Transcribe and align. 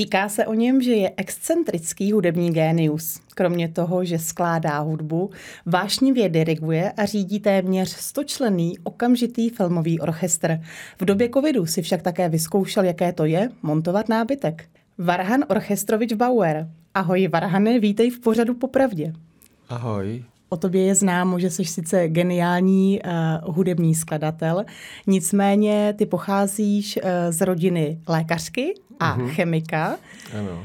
Říká 0.00 0.28
se 0.28 0.46
o 0.46 0.54
něm, 0.54 0.82
že 0.82 0.92
je 0.92 1.12
excentrický 1.16 2.12
hudební 2.12 2.52
génius. 2.52 3.20
Kromě 3.34 3.68
toho, 3.68 4.04
že 4.04 4.18
skládá 4.18 4.78
hudbu, 4.78 5.30
vášnivě 5.66 6.28
diriguje 6.28 6.92
a 6.92 7.04
řídí 7.04 7.40
téměř 7.40 7.88
stočlený 7.88 8.78
okamžitý 8.82 9.50
filmový 9.50 10.00
orchestr. 10.00 10.60
V 11.00 11.04
době 11.04 11.28
covidu 11.34 11.66
si 11.66 11.82
však 11.82 12.02
také 12.02 12.28
vyzkoušel, 12.28 12.84
jaké 12.84 13.12
to 13.12 13.24
je 13.24 13.48
montovat 13.62 14.08
nábytek. 14.08 14.64
Varhan 14.98 15.44
Orchestrovič 15.48 16.12
Bauer. 16.12 16.68
Ahoj 16.94 17.28
Varhane, 17.28 17.78
vítej 17.78 18.10
v 18.10 18.20
pořadu 18.20 18.54
Popravdě. 18.54 19.12
Ahoj. 19.68 20.24
O 20.48 20.56
tobě 20.56 20.84
je 20.84 20.94
známo, 20.94 21.38
že 21.38 21.50
jsi 21.50 21.64
sice 21.64 22.08
geniální 22.08 23.00
uh, 23.04 23.54
hudební 23.54 23.94
skladatel, 23.94 24.64
nicméně 25.06 25.94
ty 25.98 26.06
pocházíš 26.06 26.96
uh, 26.96 27.10
z 27.30 27.40
rodiny 27.40 28.00
lékařky 28.08 28.74
a 29.00 29.18
mm-hmm. 29.18 29.28
chemika. 29.28 29.96
Ano. 30.38 30.52
Uh, 30.52 30.64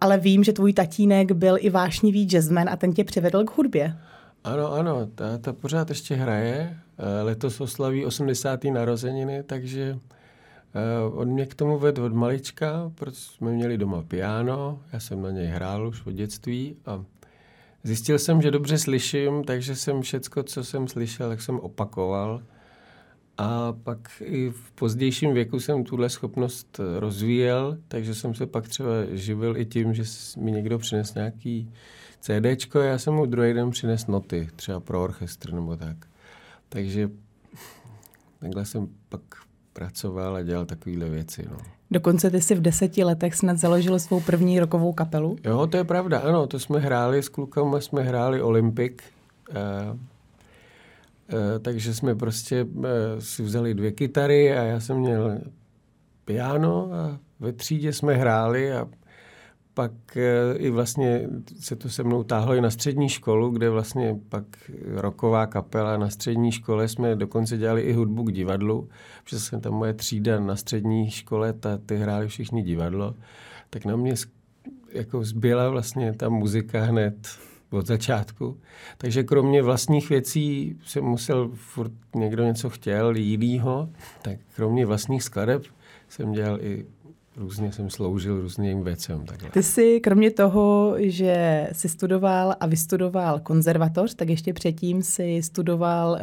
ale 0.00 0.18
vím, 0.18 0.44
že 0.44 0.52
tvůj 0.52 0.72
tatínek 0.72 1.32
byl 1.32 1.56
i 1.60 1.70
vášnivý 1.70 2.24
jazzman 2.24 2.68
a 2.68 2.76
ten 2.76 2.92
tě 2.92 3.04
přivedl 3.04 3.44
k 3.44 3.56
hudbě. 3.56 3.96
Ano, 4.44 4.72
ano, 4.72 5.06
ta, 5.14 5.38
ta 5.38 5.52
pořád 5.52 5.88
ještě 5.88 6.14
hraje. 6.14 6.76
Letos 7.22 7.60
oslaví 7.60 8.04
80. 8.04 8.64
narozeniny, 8.64 9.42
takže 9.42 9.98
uh, 11.08 11.20
on 11.20 11.28
mě 11.28 11.46
k 11.46 11.54
tomu 11.54 11.78
vedl 11.78 12.02
od 12.02 12.12
malička, 12.12 12.92
protože 12.94 13.16
jsme 13.16 13.52
měli 13.52 13.78
doma 13.78 14.02
piano, 14.02 14.78
já 14.92 15.00
jsem 15.00 15.22
na 15.22 15.30
něj 15.30 15.46
hrál 15.46 15.88
už 15.88 16.06
od 16.06 16.12
dětství 16.12 16.76
a 16.86 17.04
Zjistil 17.86 18.18
jsem, 18.18 18.42
že 18.42 18.50
dobře 18.50 18.78
slyším, 18.78 19.44
takže 19.44 19.76
jsem 19.76 20.02
všecko, 20.02 20.42
co 20.42 20.64
jsem 20.64 20.88
slyšel, 20.88 21.28
tak 21.28 21.42
jsem 21.42 21.60
opakoval. 21.60 22.42
A 23.38 23.72
pak 23.72 24.22
i 24.24 24.50
v 24.50 24.72
pozdějším 24.72 25.34
věku 25.34 25.60
jsem 25.60 25.84
tuhle 25.84 26.08
schopnost 26.08 26.80
rozvíjel, 26.98 27.78
takže 27.88 28.14
jsem 28.14 28.34
se 28.34 28.46
pak 28.46 28.68
třeba 28.68 28.90
živil 29.10 29.56
i 29.56 29.66
tím, 29.66 29.94
že 29.94 30.02
mi 30.38 30.52
někdo 30.52 30.78
přines 30.78 31.14
nějaký 31.14 31.70
CDčko 32.20 32.80
a 32.80 32.84
já 32.84 32.98
jsem 32.98 33.14
mu 33.14 33.26
druhý 33.26 33.52
den 33.52 33.70
přines 33.70 34.06
noty, 34.06 34.48
třeba 34.56 34.80
pro 34.80 35.02
orchestr 35.02 35.52
nebo 35.52 35.76
tak. 35.76 35.96
Takže 36.68 37.10
takhle 38.38 38.64
jsem 38.64 38.88
pak 39.08 39.20
pracoval 39.72 40.36
a 40.36 40.42
dělal 40.42 40.66
takovéhle 40.66 41.08
věci. 41.08 41.44
No. 41.50 41.56
Dokonce 41.90 42.30
ty 42.30 42.40
si 42.40 42.54
v 42.54 42.60
deseti 42.60 43.04
letech 43.04 43.34
snad 43.34 43.58
založil 43.58 43.98
svou 43.98 44.20
první 44.20 44.60
rokovou 44.60 44.92
kapelu. 44.92 45.36
Jo, 45.44 45.66
to 45.66 45.76
je 45.76 45.84
pravda, 45.84 46.18
ano, 46.18 46.46
to 46.46 46.58
jsme 46.58 46.78
hráli 46.78 47.22
s 47.22 47.28
klukama, 47.28 47.80
jsme 47.80 48.02
hráli 48.02 48.42
Olympic, 48.42 48.92
uh, 49.50 49.56
uh, 49.92 49.98
takže 51.60 51.94
jsme 51.94 52.14
prostě 52.14 52.64
uh, 52.64 52.84
si 53.18 53.42
vzali 53.42 53.74
dvě 53.74 53.92
kytary 53.92 54.52
a 54.52 54.62
já 54.62 54.80
jsem 54.80 54.96
měl 54.96 55.38
piano 56.24 56.92
a 56.92 57.18
ve 57.40 57.52
třídě 57.52 57.92
jsme 57.92 58.14
hráli 58.14 58.72
a 58.72 58.88
pak 59.74 60.16
eh, 60.16 60.56
i 60.56 60.70
vlastně 60.70 61.28
se 61.60 61.76
to 61.76 61.88
se 61.88 62.02
mnou 62.02 62.22
táhlo 62.22 62.54
i 62.54 62.60
na 62.60 62.70
střední 62.70 63.08
školu, 63.08 63.50
kde 63.50 63.70
vlastně 63.70 64.16
pak 64.28 64.44
roková 64.86 65.46
kapela 65.46 65.96
na 65.96 66.10
střední 66.10 66.52
škole 66.52 66.88
jsme 66.88 67.16
dokonce 67.16 67.56
dělali 67.56 67.82
i 67.82 67.92
hudbu 67.92 68.22
k 68.22 68.32
divadlu, 68.32 68.88
protože 69.24 69.40
jsem 69.40 69.60
tam 69.60 69.72
moje 69.72 69.94
třída 69.94 70.40
na 70.40 70.56
střední 70.56 71.10
škole, 71.10 71.52
ta, 71.52 71.78
ty 71.86 71.96
hráli 71.96 72.28
všichni 72.28 72.62
divadlo, 72.62 73.14
tak 73.70 73.84
na 73.84 73.96
mě 73.96 74.14
jako 74.92 75.24
zbyla 75.24 75.68
vlastně 75.68 76.12
ta 76.12 76.28
muzika 76.28 76.84
hned 76.84 77.28
od 77.70 77.86
začátku. 77.86 78.60
Takže 78.98 79.22
kromě 79.22 79.62
vlastních 79.62 80.08
věcí 80.08 80.78
jsem 80.84 81.04
musel, 81.04 81.50
furt 81.54 81.92
někdo 82.14 82.44
něco 82.44 82.70
chtěl 82.70 83.16
jinýho, 83.16 83.88
tak 84.22 84.38
kromě 84.56 84.86
vlastních 84.86 85.22
skladeb 85.22 85.64
jsem 86.08 86.32
dělal 86.32 86.60
i 86.60 86.86
různě 87.36 87.72
jsem 87.72 87.90
sloužil 87.90 88.40
různým 88.40 88.82
věcem. 88.82 89.26
Takhle. 89.26 89.50
Ty 89.50 89.62
jsi 89.62 90.00
kromě 90.00 90.30
toho, 90.30 90.94
že 90.98 91.68
jsi 91.72 91.88
studoval 91.88 92.54
a 92.60 92.66
vystudoval 92.66 93.40
konzervatoř, 93.40 94.14
tak 94.14 94.28
ještě 94.28 94.52
předtím 94.52 95.02
si 95.02 95.42
studoval 95.42 96.10
uh, 96.10 96.18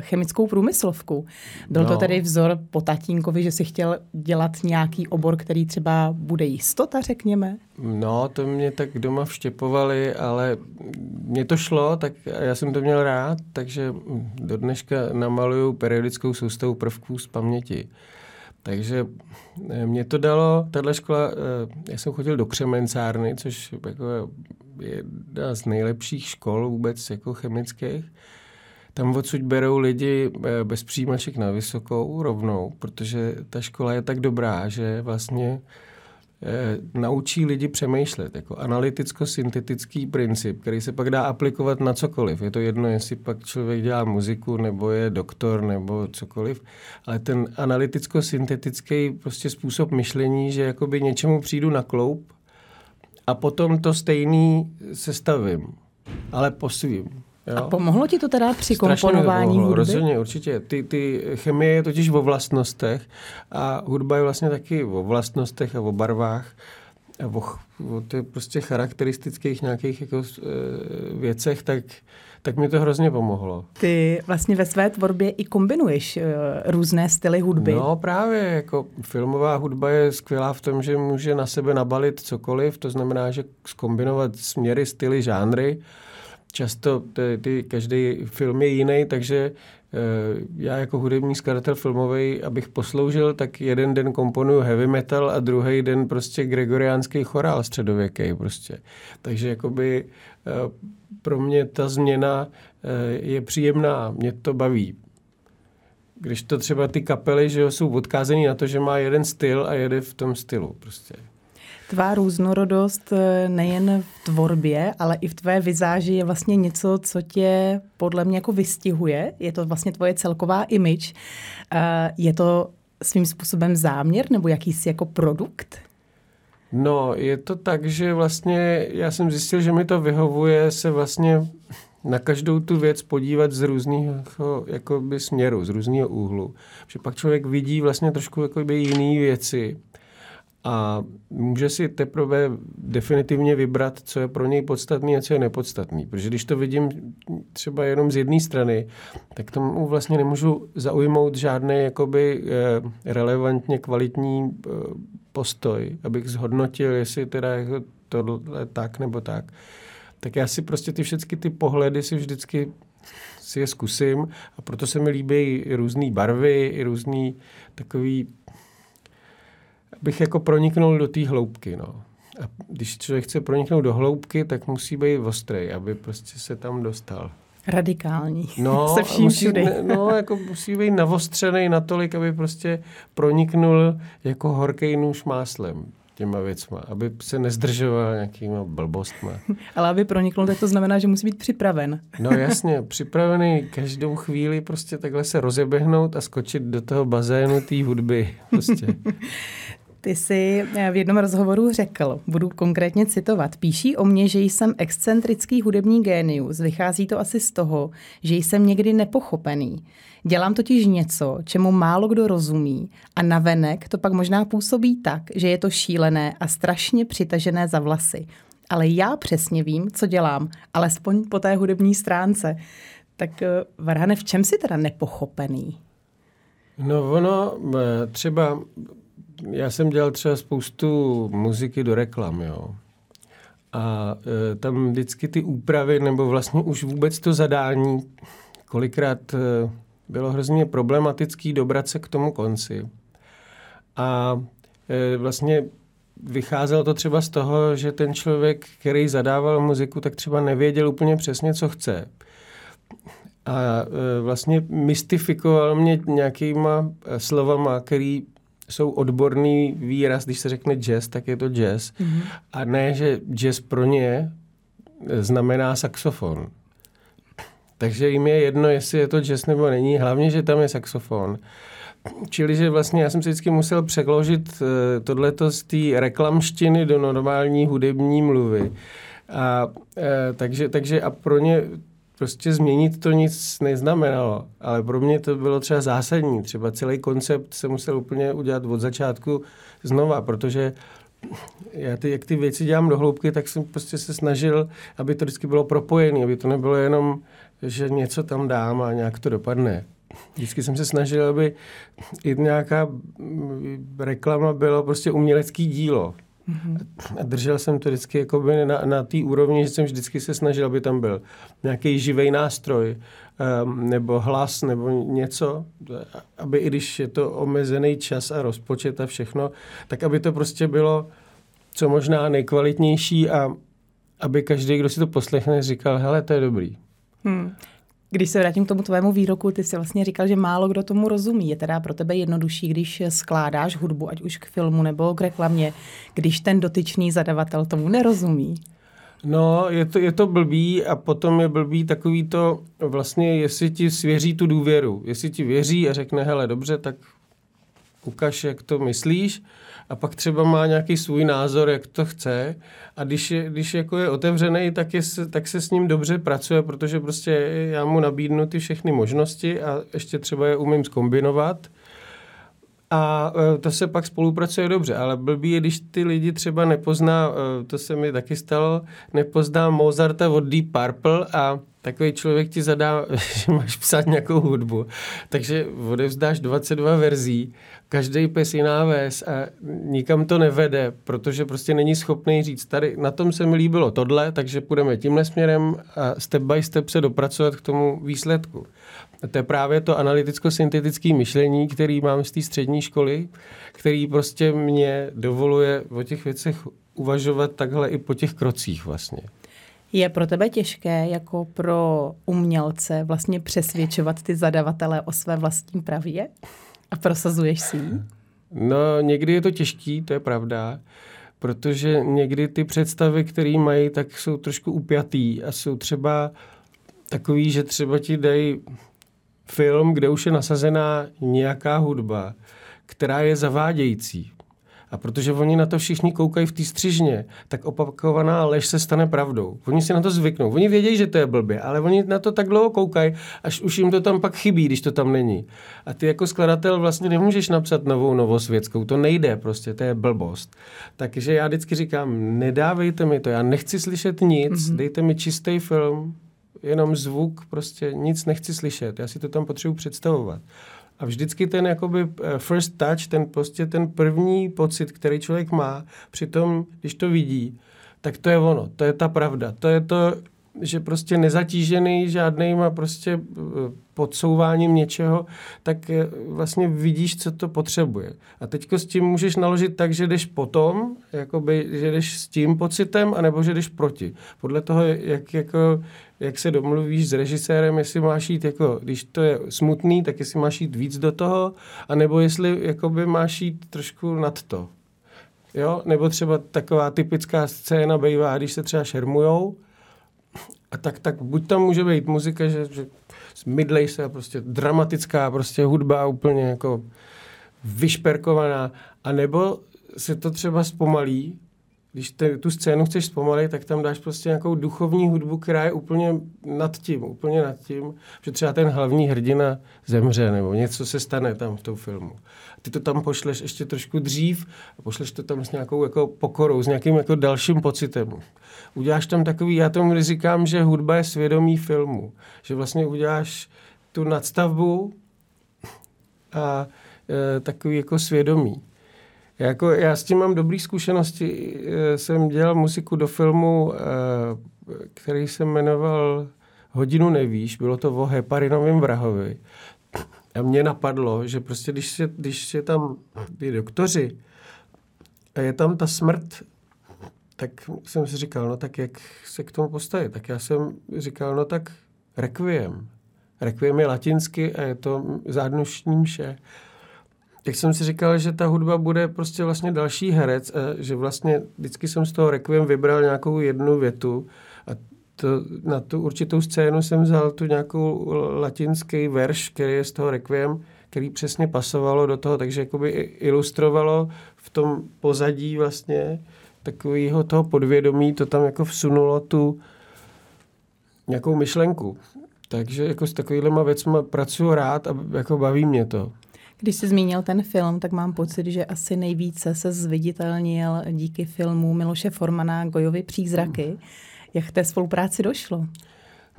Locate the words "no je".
126.72-127.36, 339.24-339.84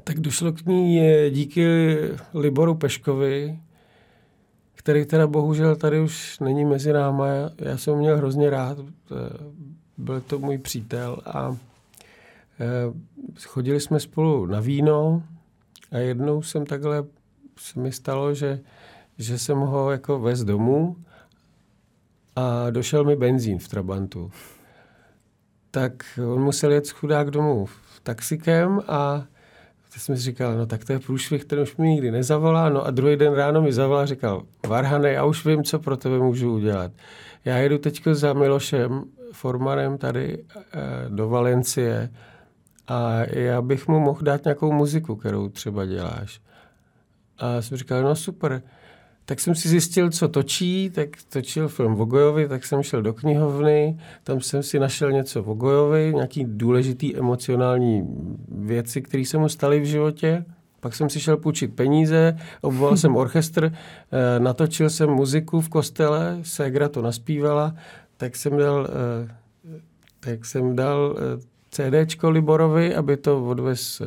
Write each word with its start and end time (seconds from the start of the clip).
Tak 0.03 0.19
došlo 0.19 0.51
k 0.51 0.65
ní 0.65 1.01
díky 1.29 1.95
Liboru 2.33 2.75
Peškovi, 2.75 3.59
který 4.73 5.05
teda 5.05 5.27
bohužel 5.27 5.75
tady 5.75 5.99
už 5.99 6.39
není 6.39 6.65
mezi 6.65 6.93
náma. 6.93 7.27
Já 7.57 7.77
jsem 7.77 7.93
ho 7.93 7.99
měl 7.99 8.17
hrozně 8.17 8.49
rád, 8.49 8.77
byl 9.97 10.21
to 10.21 10.39
můj 10.39 10.57
přítel 10.57 11.17
a 11.25 11.57
eh, 12.59 12.67
chodili 13.47 13.79
jsme 13.79 13.99
spolu 13.99 14.45
na 14.45 14.59
víno 14.59 15.23
a 15.91 15.97
jednou 15.97 16.41
jsem 16.41 16.65
takhle, 16.65 17.03
se 17.57 17.79
mi 17.79 17.91
stalo, 17.91 18.33
že 18.33 18.59
že 19.21 19.39
jsem 19.39 19.57
ho 19.57 19.91
jako 19.91 20.19
vez 20.19 20.43
domů 20.43 20.95
a 22.35 22.69
došel 22.69 23.03
mi 23.03 23.15
benzín 23.15 23.59
v 23.59 23.67
Trabantu. 23.67 24.31
Tak 25.71 26.19
on 26.33 26.41
musel 26.41 26.71
jet 26.71 26.89
chudák 26.89 27.31
domů 27.31 27.67
taxikem 28.03 28.81
a 28.87 29.23
teď 29.93 30.01
jsem 30.01 30.17
si 30.17 30.21
říkal, 30.21 30.57
no 30.57 30.65
tak 30.65 30.85
to 30.85 30.93
je 30.93 30.99
průšvih, 30.99 31.45
ten 31.45 31.59
už 31.59 31.77
mi 31.77 31.89
nikdy 31.89 32.11
nezavolá. 32.11 32.69
No 32.69 32.85
a 32.85 32.91
druhý 32.91 33.15
den 33.15 33.33
ráno 33.33 33.61
mi 33.61 33.73
zavolal 33.73 34.03
a 34.03 34.05
říkal, 34.05 34.43
Varhane, 34.67 35.11
já 35.11 35.25
už 35.25 35.45
vím, 35.45 35.63
co 35.63 35.79
pro 35.79 35.97
tebe 35.97 36.19
můžu 36.19 36.53
udělat. 36.53 36.91
Já 37.45 37.57
jedu 37.57 37.77
teď 37.77 38.03
za 38.11 38.33
Milošem 38.33 39.03
Formanem 39.31 39.97
tady 39.97 40.43
eh, 40.53 41.09
do 41.09 41.29
Valencie 41.29 42.09
a 42.87 43.19
já 43.25 43.61
bych 43.61 43.87
mu 43.87 43.99
mohl 43.99 44.21
dát 44.21 44.45
nějakou 44.45 44.71
muziku, 44.71 45.15
kterou 45.15 45.49
třeba 45.49 45.85
děláš. 45.85 46.41
A 47.37 47.61
jsem 47.61 47.77
říkal, 47.77 48.03
no 48.03 48.15
super, 48.15 48.61
tak 49.25 49.39
jsem 49.39 49.55
si 49.55 49.69
zjistil, 49.69 50.09
co 50.09 50.27
točí, 50.27 50.89
tak 50.89 51.09
točil 51.29 51.67
film 51.67 51.95
Vogojovi, 51.95 52.47
tak 52.47 52.65
jsem 52.65 52.83
šel 52.83 53.01
do 53.01 53.13
knihovny, 53.13 53.99
tam 54.23 54.41
jsem 54.41 54.63
si 54.63 54.79
našel 54.79 55.11
něco 55.11 55.43
Vogojovi, 55.43 56.11
nějaký 56.15 56.45
důležitý 56.47 57.17
emocionální 57.17 58.07
věci, 58.47 59.01
které 59.01 59.25
se 59.25 59.37
mu 59.37 59.49
staly 59.49 59.79
v 59.79 59.85
životě. 59.85 60.45
Pak 60.79 60.95
jsem 60.95 61.09
si 61.09 61.19
šel 61.19 61.37
půjčit 61.37 61.75
peníze, 61.75 62.37
obvolal 62.61 62.97
jsem 62.97 63.15
orchestr, 63.23 63.73
eh, 63.73 64.39
natočil 64.39 64.89
jsem 64.89 65.09
muziku 65.09 65.61
v 65.61 65.69
kostele, 65.69 66.39
Segra 66.41 66.89
to 66.89 67.01
naspívala, 67.01 67.75
tak 68.17 68.35
jsem 68.35 68.57
dal, 68.57 68.87
eh, 68.89 69.81
tak 70.19 70.45
jsem 70.45 70.75
dal 70.75 71.15
eh, 71.17 71.51
CDčko 71.69 72.29
Liborovi, 72.29 72.95
aby 72.95 73.17
to 73.17 73.45
odvez 73.45 74.01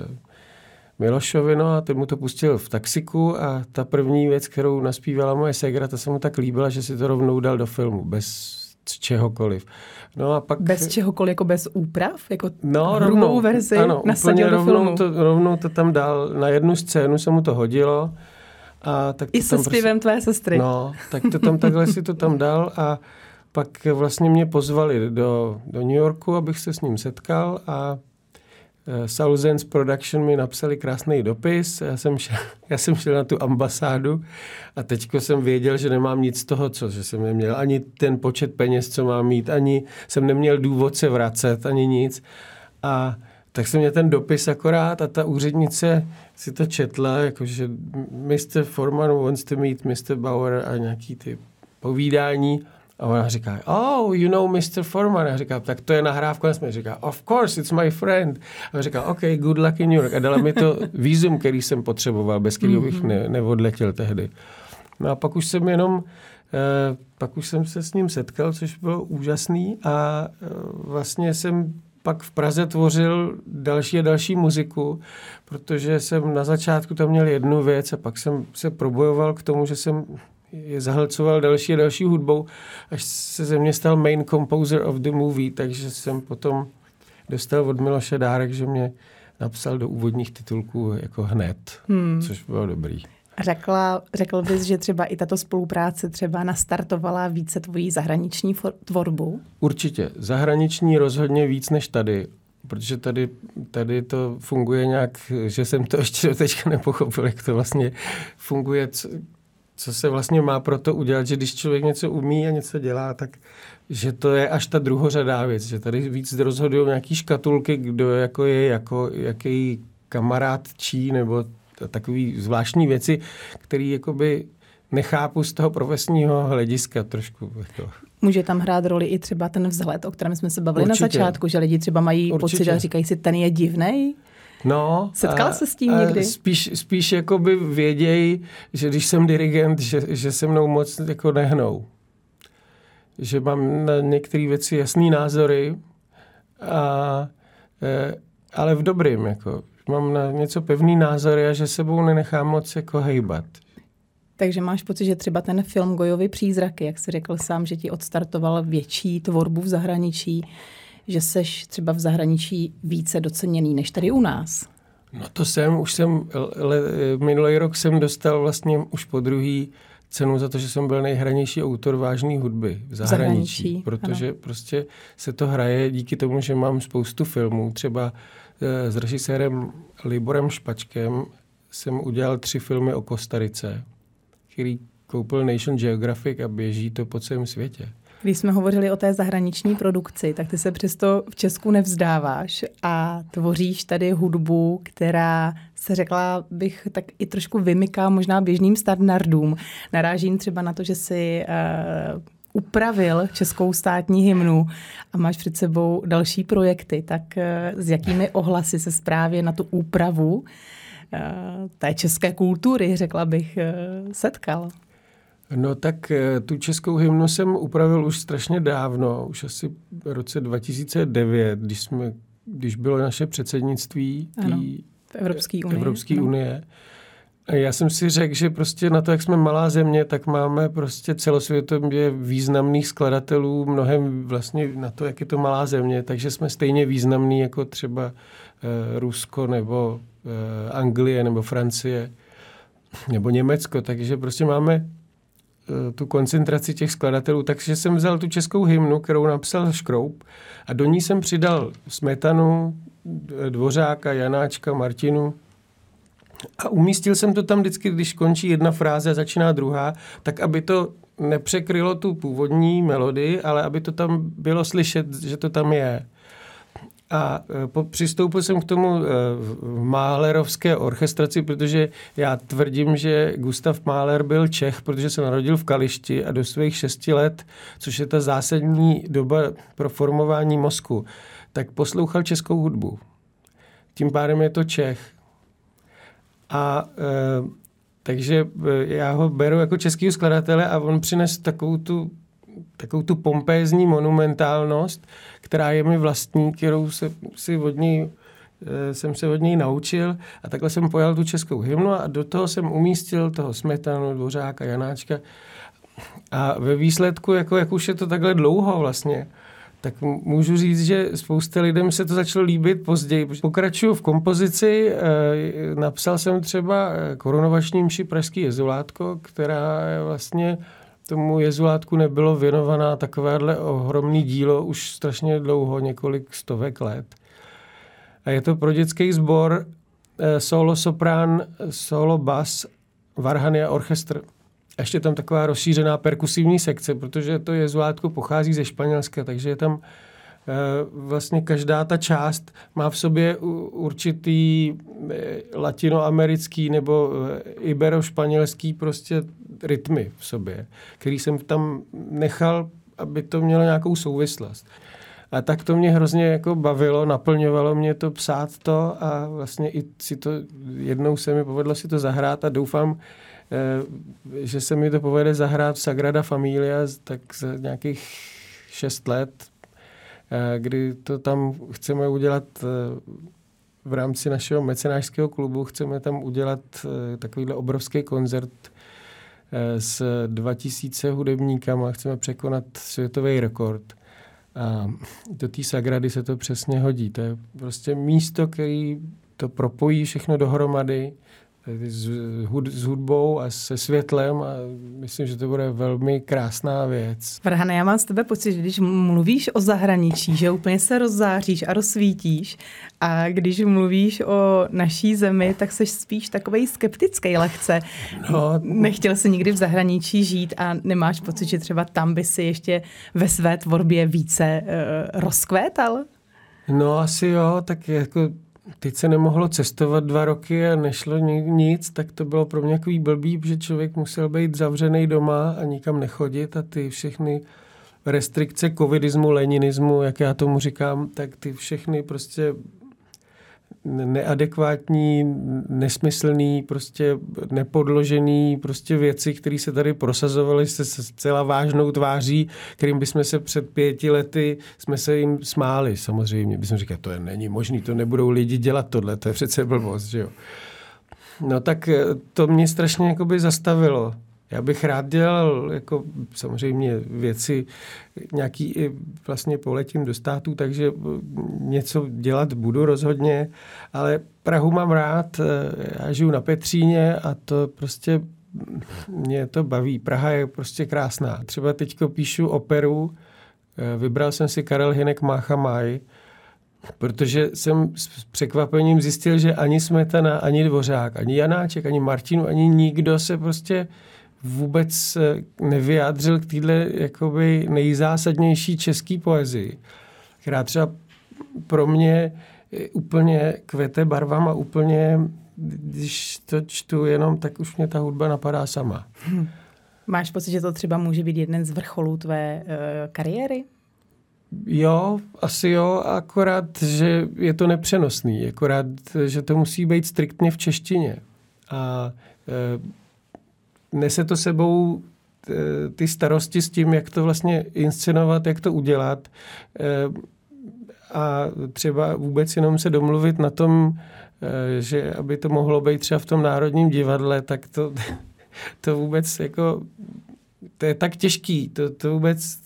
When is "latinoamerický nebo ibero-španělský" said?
345.54-348.74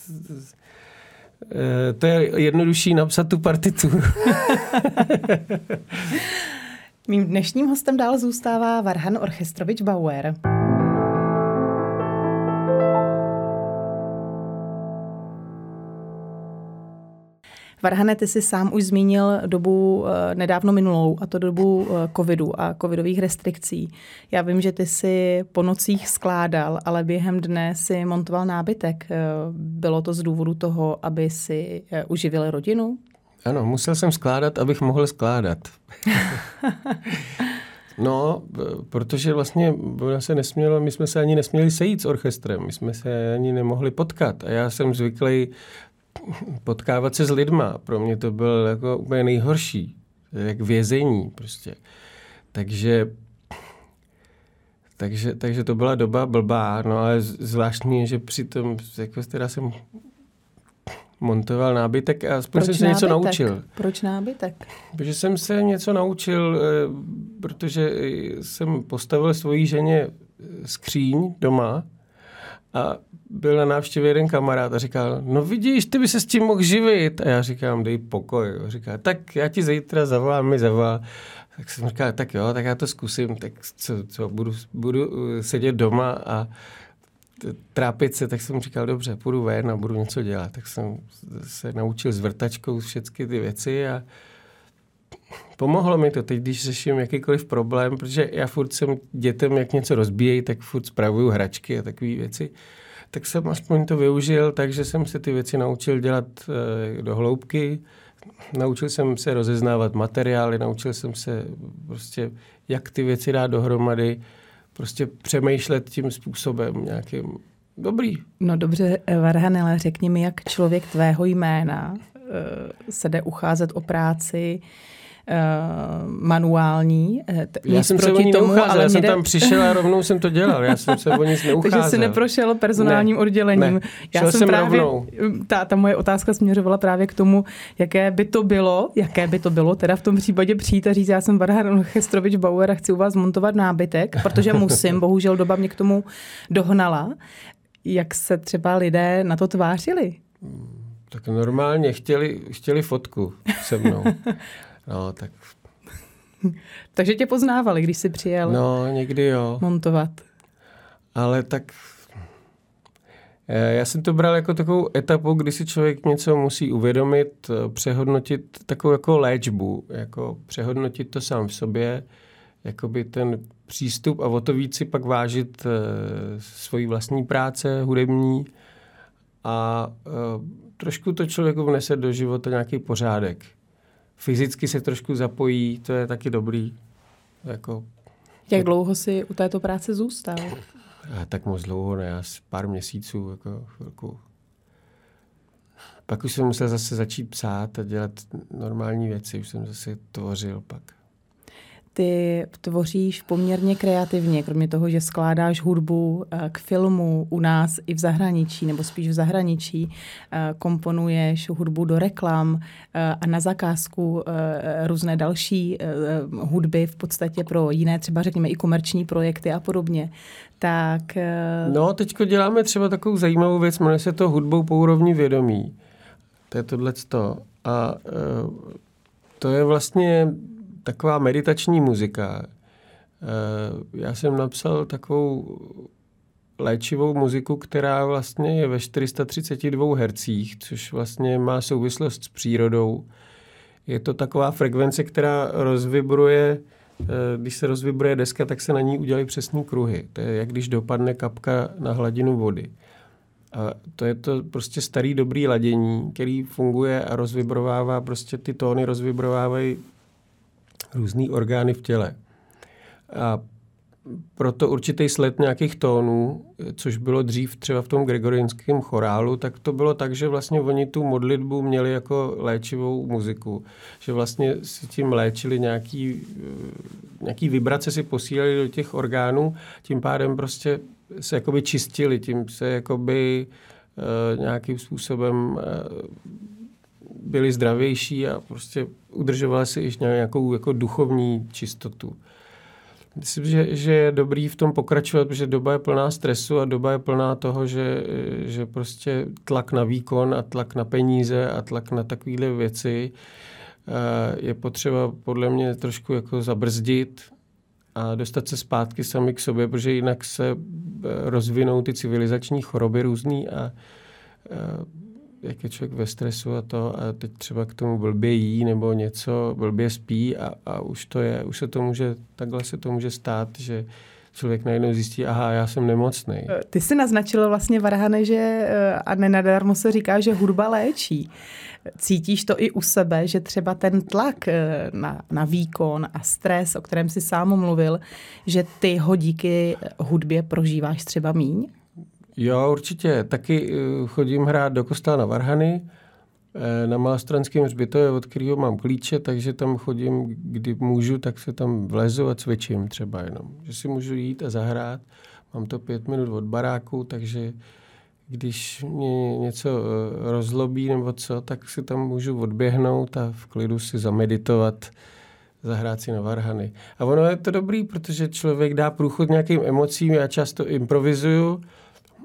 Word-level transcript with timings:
to 1.98 2.06
je 2.06 2.40
jednodušší 2.40 2.94
napsat 2.94 3.28
tu 3.28 3.38
partituru. 3.38 4.00
Mým 7.08 7.26
dnešním 7.26 7.66
hostem 7.66 7.96
dál 7.96 8.18
zůstává 8.18 8.80
Varhan 8.80 9.16
Orchestrovič 9.16 9.82
Bauer. 9.82 10.34
Varhane, 17.82 18.16
ty 18.16 18.26
jsi 18.26 18.42
sám 18.42 18.72
už 18.72 18.84
zmínil 18.84 19.40
dobu 19.46 20.04
eh, 20.06 20.34
nedávno 20.34 20.72
minulou, 20.72 21.18
a 21.20 21.26
to 21.26 21.38
dobu 21.38 21.88
eh, 21.90 22.08
covidu 22.16 22.60
a 22.60 22.74
covidových 22.74 23.18
restrikcí. 23.18 23.88
Já 24.30 24.42
vím, 24.42 24.60
že 24.60 24.72
ty 24.72 24.86
si 24.86 25.44
po 25.52 25.62
nocích 25.62 26.08
skládal, 26.08 26.78
ale 26.84 27.04
během 27.04 27.40
dne 27.40 27.74
si 27.74 28.04
montoval 28.04 28.46
nábytek. 28.46 29.06
Eh, 29.10 29.16
bylo 29.52 30.02
to 30.02 30.14
z 30.14 30.22
důvodu 30.22 30.54
toho, 30.54 30.98
aby 31.02 31.30
si 31.30 31.82
uživil 32.08 32.50
rodinu? 32.50 32.98
Ano, 33.44 33.64
musel 33.64 33.94
jsem 33.94 34.12
skládat, 34.12 34.58
abych 34.58 34.80
mohl 34.80 35.06
skládat. 35.06 35.58
No, 37.98 38.42
protože 38.90 39.34
vlastně 39.34 39.74
se 40.18 40.34
nesmělo, 40.34 40.80
my 40.80 40.90
jsme 40.90 41.06
se 41.06 41.20
ani 41.20 41.34
nesměli 41.34 41.70
sejít 41.70 42.02
s 42.02 42.04
orchestrem, 42.04 42.66
my 42.66 42.72
jsme 42.72 42.94
se 42.94 43.34
ani 43.34 43.52
nemohli 43.52 43.90
potkat. 43.90 44.44
A 44.44 44.50
já 44.50 44.70
jsem 44.70 44.94
zvyklý 44.94 45.48
potkávat 46.64 47.14
se 47.14 47.24
s 47.24 47.30
lidma. 47.30 47.78
Pro 47.78 48.00
mě 48.00 48.16
to 48.16 48.30
bylo 48.30 48.66
jako 48.66 48.98
úplně 48.98 49.24
nejhorší. 49.24 49.96
Jak 50.32 50.60
vězení 50.60 51.30
prostě. 51.30 51.74
Takže 52.52 53.10
takže, 54.96 55.34
takže 55.34 55.64
to 55.64 55.74
byla 55.74 55.94
doba 55.94 56.26
blbá, 56.26 56.82
no 56.82 56.98
ale 56.98 57.20
zvláštní 57.20 58.00
je, 58.00 58.06
že 58.06 58.18
přitom 58.18 58.76
jako 58.98 59.22
teda 59.22 59.48
jsem 59.48 59.72
montoval 61.20 61.74
nábytek 61.74 62.24
a 62.24 62.36
aspoň 62.36 62.62
jsem 62.62 62.74
se 62.74 62.84
nábytek? 62.84 63.02
něco 63.02 63.08
naučil. 63.08 63.62
Proč 63.74 64.02
nábytek? 64.02 64.66
Protože 64.96 65.14
jsem 65.14 65.38
se 65.38 65.62
něco 65.62 65.92
naučil, 65.92 66.60
eh, 66.60 66.90
protože 67.40 67.90
jsem 68.40 68.82
postavil 68.82 69.34
svojí 69.34 69.66
ženě 69.66 70.08
skříň 70.64 71.34
doma 71.38 71.84
a 72.78 72.98
byl 73.30 73.56
na 73.56 73.64
návštěvě 73.64 74.10
jeden 74.10 74.28
kamarád 74.28 74.72
a 74.72 74.78
říkal, 74.78 75.20
no 75.24 75.42
vidíš, 75.42 75.86
ty 75.86 75.98
by 75.98 76.08
se 76.08 76.20
s 76.20 76.26
tím 76.26 76.42
mohl 76.42 76.62
živit. 76.62 77.20
A 77.20 77.28
já 77.28 77.42
říkám, 77.42 77.82
dej 77.82 77.98
pokoj. 77.98 78.48
A 78.66 78.68
říká, 78.70 78.98
tak 78.98 79.36
já 79.36 79.48
ti 79.48 79.62
zítra 79.62 80.06
zavolám, 80.06 80.46
mi 80.46 80.58
zavolá. 80.58 81.00
Tak 81.56 81.70
jsem 81.70 81.88
říkal, 81.88 82.12
tak 82.12 82.34
jo, 82.34 82.54
tak 82.54 82.64
já 82.64 82.74
to 82.74 82.86
zkusím, 82.86 83.36
tak 83.36 83.52
co, 83.76 83.94
co 84.06 84.28
budu, 84.28 84.52
budu 84.72 85.08
uh, 85.08 85.40
sedět 85.40 85.72
doma 85.72 86.10
a 86.10 86.48
trápit 87.72 88.14
se, 88.14 88.28
tak 88.28 88.40
jsem 88.40 88.60
říkal, 88.60 88.86
dobře, 88.86 89.16
půjdu 89.16 89.42
ven 89.42 89.70
a 89.70 89.76
budu 89.76 89.94
něco 89.94 90.22
dělat. 90.22 90.52
Tak 90.52 90.66
jsem 90.66 90.98
se 91.42 91.72
naučil 91.72 92.12
s 92.12 92.20
vrtačkou 92.20 92.80
všechny 92.80 93.26
ty 93.26 93.40
věci 93.40 93.88
a 93.88 94.02
pomohlo 95.56 95.98
mi 95.98 96.10
to 96.10 96.22
teď, 96.22 96.38
když 96.38 96.64
řeším 96.64 96.98
jakýkoliv 96.98 97.44
problém, 97.44 97.96
protože 97.96 98.30
já 98.32 98.46
furt 98.46 98.72
jsem 98.72 98.96
dětem, 99.12 99.52
jak 99.52 99.72
něco 99.72 99.94
rozbíjejí, 99.94 100.42
tak 100.42 100.60
furt 100.60 100.86
spravuju 100.86 101.28
hračky 101.28 101.78
a 101.78 101.82
takové 101.82 102.14
věci 102.14 102.50
tak 103.10 103.26
jsem 103.26 103.48
aspoň 103.48 103.86
to 103.86 103.96
využil, 103.96 104.52
takže 104.52 104.84
jsem 104.84 105.06
se 105.06 105.18
ty 105.18 105.32
věci 105.32 105.58
naučil 105.58 106.00
dělat 106.00 106.26
e, 106.98 107.02
do 107.02 107.16
hloubky. 107.16 107.80
Naučil 108.58 108.88
jsem 108.88 109.16
se 109.16 109.34
rozeznávat 109.34 109.94
materiály, 109.94 110.58
naučil 110.58 110.94
jsem 110.94 111.14
se 111.14 111.44
prostě, 111.86 112.30
jak 112.68 112.90
ty 112.90 113.02
věci 113.02 113.32
dát 113.32 113.46
dohromady, 113.46 114.20
prostě 114.72 115.06
přemýšlet 115.06 115.90
tím 115.90 116.10
způsobem 116.10 116.84
nějakým 116.84 117.38
dobrý. 117.76 118.14
No 118.40 118.56
dobře, 118.56 118.98
Varhanele, 119.22 119.78
řekni 119.78 120.10
mi, 120.10 120.22
jak 120.22 120.44
člověk 120.44 120.86
tvého 120.86 121.24
jména 121.24 121.94
se 122.90 123.08
jde 123.08 123.22
ucházet 123.22 123.70
o 123.74 123.80
práci, 123.80 124.60
uh, 125.28 126.10
manuální. 126.22 127.22
Eh, 127.28 127.46
já 127.64 127.82
jsem 127.82 127.98
se 127.98 128.12
o 128.12 128.20
ní 128.20 128.32
tomu, 128.32 128.46
neucházel, 128.46 128.72
ale 128.72 128.82
já 128.82 128.88
jsem 128.88 129.02
jde... 129.02 129.08
tam 129.08 129.22
přišel 129.22 129.62
a 129.62 129.72
rovnou 129.72 130.02
jsem 130.02 130.18
to 130.18 130.30
dělal, 130.30 130.64
já 130.64 130.76
jsem 130.76 130.98
se 130.98 131.10
o 131.10 131.24
nic 131.24 131.42
neucházel. 131.44 131.80
Takže 131.80 131.90
jsi 131.90 131.98
neprošel 131.98 132.54
personálním 132.54 133.16
ne, 133.16 133.22
oddělením. 133.22 133.74
Ne. 133.74 133.80
Já 134.14 134.20
Šel 134.20 134.30
jsem, 134.30 134.38
jsem 134.38 134.48
právě, 134.48 134.80
rovnou. 134.80 135.06
Ta, 135.46 135.64
ta 135.64 135.76
moje 135.76 135.96
otázka 135.96 136.34
směřovala 136.34 136.78
právě 136.78 137.06
k 137.06 137.14
tomu, 137.14 137.44
jaké 137.78 138.10
by 138.10 138.24
to 138.24 138.42
bylo, 138.42 138.90
jaké 138.96 139.26
by 139.26 139.38
to 139.38 139.50
bylo 139.50 139.74
teda 139.74 139.96
v 139.96 140.02
tom 140.02 140.16
případě 140.16 140.54
přijít 140.54 140.86
a 140.86 140.92
říct, 140.92 141.08
já 141.08 141.20
jsem 141.20 141.38
Varhan 141.38 141.82
Chestrovič 141.84 142.36
Bauer 142.36 142.70
a 142.70 142.74
chci 142.74 142.92
u 142.92 142.96
vás 142.96 143.14
montovat 143.14 143.54
nábytek, 143.54 144.16
protože 144.22 144.52
musím, 144.52 145.00
bohužel 145.08 145.36
doba 145.36 145.56
mě 145.56 145.68
k 145.68 145.74
tomu 145.74 146.04
dohnala. 146.50 147.14
Jak 147.84 148.14
se 148.14 148.38
třeba 148.38 148.76
lidé 148.76 149.24
na 149.24 149.36
to 149.36 149.48
tvářili? 149.48 150.14
Tak 151.08 151.26
normálně 151.28 151.92
chtěli, 151.92 152.40
chtěli 152.50 152.82
fotku 152.82 153.34
se 153.62 153.78
mnou. 153.78 154.04
No, 154.86 155.12
tak 155.12 155.30
Takže 156.94 157.14
tě 157.14 157.26
poznávali, 157.26 157.82
když 157.82 157.98
jsi 157.98 158.08
přijel 158.08 158.52
No, 158.52 158.86
někdy 158.86 159.24
jo. 159.26 159.58
montovat. 159.62 160.10
Ale 161.14 161.42
tak 161.42 161.72
eh, 163.48 163.74
já 163.74 163.84
jsem 163.84 164.02
to 164.02 164.12
bral 164.12 164.34
jako 164.34 164.54
takovou 164.54 164.88
etapu, 164.96 165.34
kdy 165.34 165.52
si 165.52 165.66
člověk 165.66 166.06
něco 166.06 166.36
musí 166.36 166.72
uvědomit, 166.72 167.50
eh, 167.50 167.68
přehodnotit 167.68 168.58
takovou 168.66 168.92
jako 168.92 169.18
léčbu, 169.18 169.84
jako 169.88 170.38
přehodnotit 170.46 171.10
to 171.10 171.20
sám 171.20 171.48
v 171.48 171.54
sobě, 171.54 172.02
jakoby 172.64 173.04
ten 173.04 173.38
přístup 173.66 174.20
a 174.20 174.26
o 174.28 174.40
to 174.40 174.52
víc 174.52 174.76
si 174.76 174.84
pak 174.84 175.04
vážit 175.04 175.66
e, 175.66 175.70
svoji 176.38 176.86
vlastní 176.86 177.24
práce 177.24 177.82
hudební 177.82 178.44
a 179.44 179.86
e, 180.06 180.10
trošku 180.76 181.12
to 181.12 181.26
člověku 181.26 181.64
vnese 181.64 181.96
do 181.96 182.12
života 182.12 182.50
nějaký 182.50 182.78
pořádek. 182.78 183.44
Fyzicky 184.16 184.68
se 184.68 184.80
trošku 184.80 185.14
zapojí, 185.14 185.78
to 185.78 185.92
je 185.92 186.06
taky 186.06 186.30
dobrý. 186.30 186.74
Jako, 187.44 187.84
Jak 188.50 188.64
dlouho 188.64 188.94
si 188.94 189.24
u 189.24 189.34
této 189.34 189.60
práce 189.60 189.94
zůstal? 189.94 190.36
a 191.20 191.24
tak 191.24 191.46
moc 191.46 191.62
dlouho, 191.62 191.96
ne, 191.96 192.14
asi 192.14 192.40
pár 192.48 192.68
měsíců, 192.68 193.30
jako 193.30 193.64
chvilku. 193.66 194.20
Pak 196.06 196.24
už 196.24 196.32
jsem 196.32 196.46
musel 196.46 196.68
zase 196.68 196.96
začít 196.96 197.30
psát 197.30 197.78
a 197.78 197.82
dělat 197.82 198.10
normální 198.50 199.08
věci, 199.08 199.40
už 199.40 199.48
jsem 199.48 199.66
zase 199.66 199.98
tvořil 200.12 200.60
pak. 200.60 200.97
Ty 201.98 202.46
tvoříš 202.60 203.22
poměrně 203.22 203.76
kreativně, 203.76 204.42
kromě 204.42 204.68
toho, 204.68 204.90
že 204.90 205.00
skládáš 205.00 205.60
hudbu 205.60 206.24
eh, 206.30 206.50
k 206.52 206.58
filmu 206.58 207.26
u 207.30 207.40
nás 207.40 207.78
i 207.86 207.94
v 207.94 207.98
zahraničí, 207.98 208.66
nebo 208.66 208.84
spíš 208.84 209.08
v 209.08 209.12
zahraničí, 209.12 209.90
eh, 210.32 210.54
komponuješ 210.58 211.48
hudbu 211.48 211.84
do 211.84 211.98
reklam 211.98 212.60
eh, 212.94 213.14
a 213.20 213.26
na 213.26 213.40
zakázku 213.40 214.24
různé 214.86 215.16
další 215.16 215.78
hudby 216.40 216.86
v 216.86 216.96
podstatě 216.96 217.44
pro 217.44 217.70
jiné, 217.70 217.98
třeba 217.98 218.22
řekněme 218.22 218.48
i 218.48 218.54
komerční 218.54 219.04
projekty 219.04 219.52
a 219.52 219.60
podobně. 219.60 220.10
Tak... 220.58 221.02
No, 221.72 221.94
teďko 221.94 222.24
děláme 222.24 222.64
třeba 222.64 222.88
takovou 222.88 223.16
zajímavou 223.16 223.58
věc, 223.58 223.78
jmenuje 223.78 223.98
se 223.98 224.12
to 224.12 224.30
hudbou 224.30 224.62
po 224.62 224.76
úrovni 224.76 225.14
vědomí. 225.14 225.74
To 226.48 226.58
je 226.58 226.62
tohleto. 226.62 227.38
A 227.64 227.94
to 229.38 229.48
je 229.48 229.64
vlastně 229.64 230.28
taková 230.88 231.18
meditační 231.18 231.80
muzika. 231.80 232.46
Eh, 233.22 233.98
já 234.00 234.14
jsem 234.14 234.36
napsal 234.36 234.86
takovou 234.86 235.58
léčivou 236.58 237.14
muziku, 237.14 237.56
která 237.56 238.06
vlastně 238.06 238.60
je 238.60 238.68
ve 238.68 238.80
432 238.80 239.96
hercích, 239.96 240.58
což 240.58 240.92
vlastně 240.92 241.38
má 241.38 241.60
souvislost 241.60 242.24
s 242.24 242.28
přírodou. 242.28 243.04
Je 243.86 244.00
to 244.00 244.14
taková 244.14 244.50
frekvence, 244.50 245.04
která 245.04 245.50
rozvibruje, 245.52 246.60
eh, 247.00 247.04
když 247.36 247.56
se 247.56 247.66
rozvibruje 247.66 248.16
deska, 248.16 248.44
tak 248.44 248.60
se 248.60 248.72
na 248.72 248.80
ní 248.80 248.98
udělají 248.98 249.26
přesné 249.26 249.64
kruhy. 249.64 250.08
To 250.12 250.20
je 250.20 250.36
jak 250.36 250.48
když 250.48 250.68
dopadne 250.68 251.14
kapka 251.14 251.68
na 251.78 251.92
hladinu 251.92 252.36
vody. 252.36 252.70
A 253.52 253.74
to 253.96 254.04
je 254.04 254.14
to 254.14 254.42
prostě 254.42 254.80
starý 254.80 255.14
dobrý 255.14 255.48
ladění, 255.48 256.12
který 256.12 256.42
funguje 256.42 257.04
a 257.04 257.16
rozvibrovává, 257.16 258.00
prostě 258.00 258.38
ty 258.38 258.54
tóny 258.54 258.84
rozvibrovávají 258.84 259.76
různé 260.94 261.30
orgány 261.30 261.74
v 261.74 261.82
těle. 261.82 262.14
A 263.12 263.40
proto 264.34 264.68
určitý 264.68 265.08
sled 265.08 265.38
nějakých 265.38 265.76
tónů, 265.76 266.44
což 266.74 266.96
bylo 266.96 267.22
dřív 267.22 267.56
třeba 267.56 267.82
v 267.82 267.88
tom 267.88 268.04
gregorianském 268.04 268.80
chorálu, 268.80 269.36
tak 269.36 269.58
to 269.58 269.72
bylo 269.72 269.94
tak, 269.94 270.14
že 270.14 270.28
vlastně 270.28 270.60
oni 270.60 270.86
tu 270.86 271.04
modlitbu 271.04 271.62
měli 271.62 271.92
jako 271.92 272.34
léčivou 272.38 273.06
muziku. 273.06 273.64
Že 274.00 274.12
vlastně 274.12 274.56
si 274.62 274.86
tím 274.86 275.12
léčili 275.12 275.60
nějaký, 275.60 276.26
nějaký 277.20 277.48
vibrace 277.48 277.90
si 277.90 278.02
posílali 278.02 278.56
do 278.56 278.68
těch 278.68 278.94
orgánů, 278.94 279.54
tím 279.82 280.00
pádem 280.00 280.36
prostě 280.36 280.80
se 281.20 281.36
jakoby 281.36 281.62
čistili, 281.62 282.18
tím 282.18 282.48
se 282.48 282.68
jakoby 282.68 283.46
uh, 284.36 284.40
nějakým 284.40 284.78
způsobem 284.78 285.52
uh, 285.52 285.60
byli 287.22 287.52
zdravější 287.52 288.26
a 288.26 288.40
prostě 288.40 288.86
udržovali 289.12 289.66
si 289.66 289.80
i 289.80 289.90
nějakou 290.00 290.52
jako 290.52 290.72
duchovní 290.72 291.48
čistotu. 291.52 292.16
Myslím, 293.16 293.44
že, 293.44 293.76
že 293.76 293.92
je 293.92 294.12
dobrý 294.12 294.48
v 294.48 294.56
tom 294.56 294.72
pokračovat, 294.72 295.28
protože 295.28 295.46
doba 295.46 295.72
je 295.72 295.78
plná 295.78 296.10
stresu 296.10 296.58
a 296.58 296.64
doba 296.64 296.92
je 296.92 296.98
plná 296.98 297.34
toho, 297.34 297.66
že, 297.66 298.04
že 298.44 298.66
prostě 298.66 299.26
tlak 299.44 299.72
na 299.72 299.84
výkon 299.84 300.34
a 300.34 300.42
tlak 300.42 300.74
na 300.74 300.84
peníze 300.84 301.50
a 301.50 301.62
tlak 301.62 301.90
na 301.90 302.04
takovéhle 302.04 302.52
věci 302.52 303.12
eh, 303.88 304.36
je 304.46 304.54
potřeba 304.54 305.12
podle 305.24 305.50
mě 305.50 305.74
trošku 305.74 306.12
jako 306.12 306.42
zabrzdit 306.42 307.22
a 307.94 308.14
dostat 308.14 308.48
se 308.48 308.56
zpátky 308.56 309.04
sami 309.04 309.34
k 309.34 309.40
sobě, 309.40 309.68
protože 309.68 309.92
jinak 309.92 310.24
se 310.24 310.50
eh, 310.50 310.56
rozvinou 311.30 311.82
ty 311.82 311.94
civilizační 311.94 312.62
choroby 312.62 313.02
různý 313.02 313.48
a 313.48 313.72
eh, 314.50 314.54
jak 315.42 315.64
je 315.64 315.70
člověk 315.70 315.98
ve 315.98 316.06
stresu 316.06 316.54
a 316.54 316.62
to 316.62 317.00
a 317.00 317.12
teď 317.12 317.32
třeba 317.38 317.64
k 317.64 317.74
tomu 317.74 317.98
blbě 317.98 318.32
jí 318.32 318.64
nebo 318.64 318.92
něco, 318.92 319.54
blbě 319.58 319.90
spí 319.90 320.36
a, 320.36 320.54
a 320.66 320.80
už 320.80 321.04
to 321.06 321.20
je, 321.20 321.44
už 321.44 321.58
se 321.58 321.68
to 321.68 321.82
může, 321.82 322.16
takhle 322.36 322.64
se 322.64 322.76
to 322.76 322.92
může 322.92 323.10
stát, 323.10 323.48
že 323.58 323.84
člověk 324.32 324.64
najednou 324.64 324.92
zjistí, 324.92 325.26
aha, 325.26 325.50
já 325.50 325.66
jsem 325.66 325.86
nemocný. 325.86 326.36
Eh, 326.50 326.60
ty 326.70 326.80
jsi 326.80 326.94
naznačil 326.94 327.48
vlastně, 327.48 327.80
Varhane, 327.80 328.24
že 328.24 328.34
eh, 328.34 328.94
a 328.94 329.14
nenadarmo 329.14 329.74
se 329.74 329.92
říká, 329.92 330.20
že 330.20 330.34
hudba 330.34 330.68
léčí. 330.68 331.30
Cítíš 331.98 332.44
to 332.44 332.62
i 332.62 332.70
u 332.70 332.80
sebe, 332.80 333.26
že 333.26 333.40
třeba 333.40 333.74
ten 333.74 334.02
tlak 334.02 334.48
eh, 334.48 334.90
na, 334.92 335.22
na 335.30 335.44
výkon 335.44 336.06
a 336.14 336.20
stres, 336.20 336.76
o 336.76 336.80
kterém 336.80 337.08
jsi 337.08 337.20
sám 337.20 337.60
mluvil, 337.60 338.00
že 338.46 338.64
ty 338.78 338.96
ho 338.96 339.16
díky 339.16 339.76
hudbě 339.98 340.42
prožíváš 340.42 341.04
třeba 341.04 341.32
míň? 341.32 341.66
Jo, 342.40 342.72
určitě. 342.72 343.24
Taky 343.24 343.72
eh, 343.72 344.06
chodím 344.06 344.44
hrát 344.44 344.72
do 344.72 344.84
kostela 344.84 345.16
na 345.16 345.24
Varhany, 345.24 345.82
eh, 346.54 346.86
na 346.86 346.98
Malostranském 346.98 347.64
hřbitově, 347.64 348.10
od 348.10 348.26
kterého 348.26 348.56
mám 348.56 348.76
klíče, 348.76 349.18
takže 349.18 349.52
tam 349.52 349.76
chodím, 349.76 350.26
kdy 350.28 350.74
můžu, 350.74 351.18
tak 351.18 351.38
se 351.38 351.52
tam 351.52 351.88
vlezu 351.88 352.28
a 352.28 352.34
cvičím 352.34 352.88
třeba 352.88 353.22
jenom. 353.22 353.54
Že 353.62 353.72
si 353.74 353.88
můžu 353.88 354.14
jít 354.14 354.42
a 354.42 354.50
zahrát. 354.50 355.00
Mám 355.54 355.66
to 355.66 355.78
pět 355.78 356.08
minut 356.08 356.28
od 356.28 356.44
baráku, 356.44 357.04
takže 357.04 357.52
když 358.28 358.84
mě 358.88 359.38
něco 359.38 359.68
eh, 359.68 360.30
rozlobí 360.32 360.88
nebo 360.88 361.12
co, 361.12 361.40
tak 361.40 361.68
si 361.68 361.82
tam 361.82 362.08
můžu 362.08 362.40
odběhnout 362.40 363.16
a 363.16 363.32
v 363.32 363.46
klidu 363.46 363.78
si 363.78 363.98
zameditovat, 363.98 364.90
zahrát 365.62 366.00
si 366.00 366.12
na 366.12 366.20
varhany. 366.20 366.72
A 366.98 367.04
ono 367.04 367.24
je 367.24 367.36
to 367.36 367.50
dobrý, 367.50 367.84
protože 367.84 368.28
člověk 368.28 368.74
dá 368.74 368.90
průchod 368.90 369.30
nějakým 369.30 369.60
emocím, 369.64 370.12
já 370.12 370.26
často 370.26 370.68
improvizuju, 370.68 371.60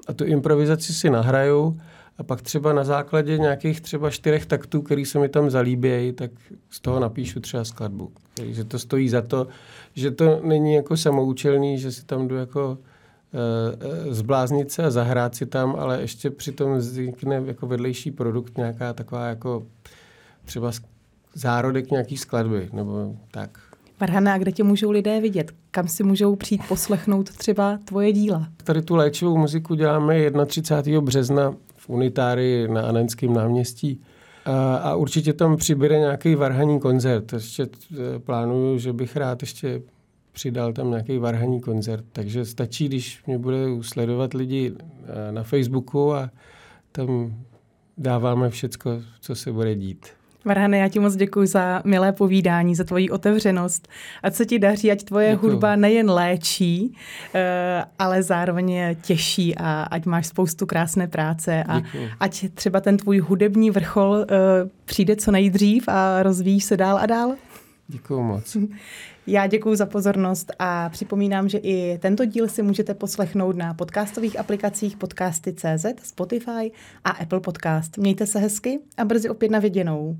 a 0.06 0.12
tu 0.12 0.24
improvizaci 0.24 0.92
si 0.92 1.10
nahraju 1.10 1.80
a 2.18 2.22
pak 2.22 2.42
třeba 2.42 2.72
na 2.72 2.84
základě 2.84 3.38
nějakých 3.38 3.80
třeba 3.80 4.10
čtyřech 4.10 4.46
taktů, 4.46 4.82
který 4.82 5.04
se 5.04 5.18
mi 5.18 5.28
tam 5.28 5.50
zalíbějí, 5.50 6.12
tak 6.12 6.30
z 6.70 6.80
toho 6.80 7.00
napíšu 7.00 7.40
třeba 7.40 7.64
skladbu. 7.64 8.12
Že 8.44 8.64
to 8.64 8.78
stojí 8.78 9.08
za 9.08 9.22
to, 9.22 9.46
že 9.94 10.10
to 10.10 10.40
není 10.44 10.74
jako 10.74 10.96
samoučelný, 10.96 11.78
že 11.78 11.92
si 11.92 12.04
tam 12.04 12.28
jdu 12.28 12.36
jako 12.36 12.78
e, 14.08 14.14
zbláznit 14.14 14.72
se 14.72 14.84
a 14.84 14.90
zahrát 14.90 15.34
si 15.34 15.46
tam, 15.46 15.76
ale 15.78 16.00
ještě 16.00 16.30
přitom 16.30 16.76
vznikne 16.76 17.42
jako 17.46 17.66
vedlejší 17.66 18.10
produkt 18.10 18.58
nějaká 18.58 18.92
taková 18.92 19.26
jako 19.26 19.66
třeba 20.44 20.72
zárodek 21.34 21.90
nějaký 21.90 22.16
skladby, 22.16 22.68
nebo 22.72 23.16
tak. 23.30 23.73
Varhana, 24.00 24.34
a 24.34 24.38
kde 24.38 24.52
tě 24.52 24.64
můžou 24.64 24.90
lidé 24.90 25.20
vidět? 25.20 25.52
Kam 25.70 25.88
si 25.88 26.02
můžou 26.02 26.36
přijít 26.36 26.62
poslechnout 26.68 27.30
třeba 27.30 27.78
tvoje 27.84 28.12
díla? 28.12 28.48
Tady 28.64 28.82
tu 28.82 28.96
léčivou 28.96 29.36
muziku 29.36 29.74
děláme 29.74 30.30
31. 30.46 31.00
března 31.00 31.54
v 31.76 31.88
Unitári 31.88 32.68
na 32.68 32.82
Anenském 32.82 33.34
náměstí. 33.34 34.00
A, 34.44 34.76
a 34.76 34.94
určitě 34.94 35.32
tam 35.32 35.56
přibude 35.56 35.98
nějaký 35.98 36.34
varhaní 36.34 36.80
koncert. 36.80 37.32
Ještě 37.32 37.62
e, 37.62 38.18
plánuju, 38.18 38.78
že 38.78 38.92
bych 38.92 39.16
rád 39.16 39.42
ještě 39.42 39.82
přidal 40.32 40.72
tam 40.72 40.90
nějaký 40.90 41.18
varhaní 41.18 41.60
koncert. 41.60 42.04
Takže 42.12 42.44
stačí, 42.44 42.88
když 42.88 43.24
mě 43.26 43.38
bude 43.38 43.56
sledovat 43.80 44.34
lidi 44.34 44.72
e, 45.28 45.32
na 45.32 45.42
Facebooku 45.42 46.14
a 46.14 46.30
tam 46.92 47.34
dáváme 47.98 48.50
všecko, 48.50 48.90
co 49.20 49.34
se 49.34 49.52
bude 49.52 49.74
dít. 49.74 50.06
Varhane, 50.44 50.78
já 50.78 50.88
ti 50.88 50.98
moc 50.98 51.16
děkuji 51.16 51.46
za 51.46 51.82
milé 51.84 52.12
povídání, 52.12 52.74
za 52.74 52.84
tvoji 52.84 53.10
otevřenost. 53.10 53.88
Ať 54.22 54.34
se 54.34 54.46
ti 54.46 54.58
daří, 54.58 54.90
ať 54.92 55.04
tvoje 55.04 55.30
děkuji. 55.30 55.50
hudba 55.50 55.76
nejen 55.76 56.10
léčí, 56.10 56.96
eh, 57.34 57.84
ale 57.98 58.22
zároveň 58.22 58.96
těší 59.02 59.56
a 59.56 59.82
ať 59.82 60.06
máš 60.06 60.26
spoustu 60.26 60.66
krásné 60.66 61.08
práce 61.08 61.64
a 61.68 61.80
ať 62.20 62.44
třeba 62.54 62.80
ten 62.80 62.96
tvůj 62.96 63.18
hudební 63.18 63.70
vrchol 63.70 64.16
eh, 64.16 64.26
přijde 64.84 65.16
co 65.16 65.30
nejdřív 65.30 65.88
a 65.88 66.22
rozvíjíš 66.22 66.64
se 66.64 66.76
dál 66.76 66.98
a 66.98 67.06
dál. 67.06 67.34
Děkuji 67.88 68.22
moc. 68.22 68.56
Já 69.26 69.46
děkuji 69.46 69.76
za 69.76 69.86
pozornost 69.86 70.52
a 70.58 70.88
připomínám, 70.88 71.48
že 71.48 71.58
i 71.58 71.98
tento 71.98 72.24
díl 72.24 72.48
si 72.48 72.62
můžete 72.62 72.94
poslechnout 72.94 73.56
na 73.56 73.74
podcastových 73.74 74.38
aplikacích 74.40 74.96
podcasty.cz, 74.96 75.86
Spotify 76.02 76.72
a 77.04 77.10
Apple 77.10 77.40
Podcast. 77.40 77.98
Mějte 77.98 78.26
se 78.26 78.38
hezky 78.38 78.78
a 78.96 79.04
brzy 79.04 79.28
opět 79.28 79.50
na 79.50 79.58
viděnou. 79.58 80.16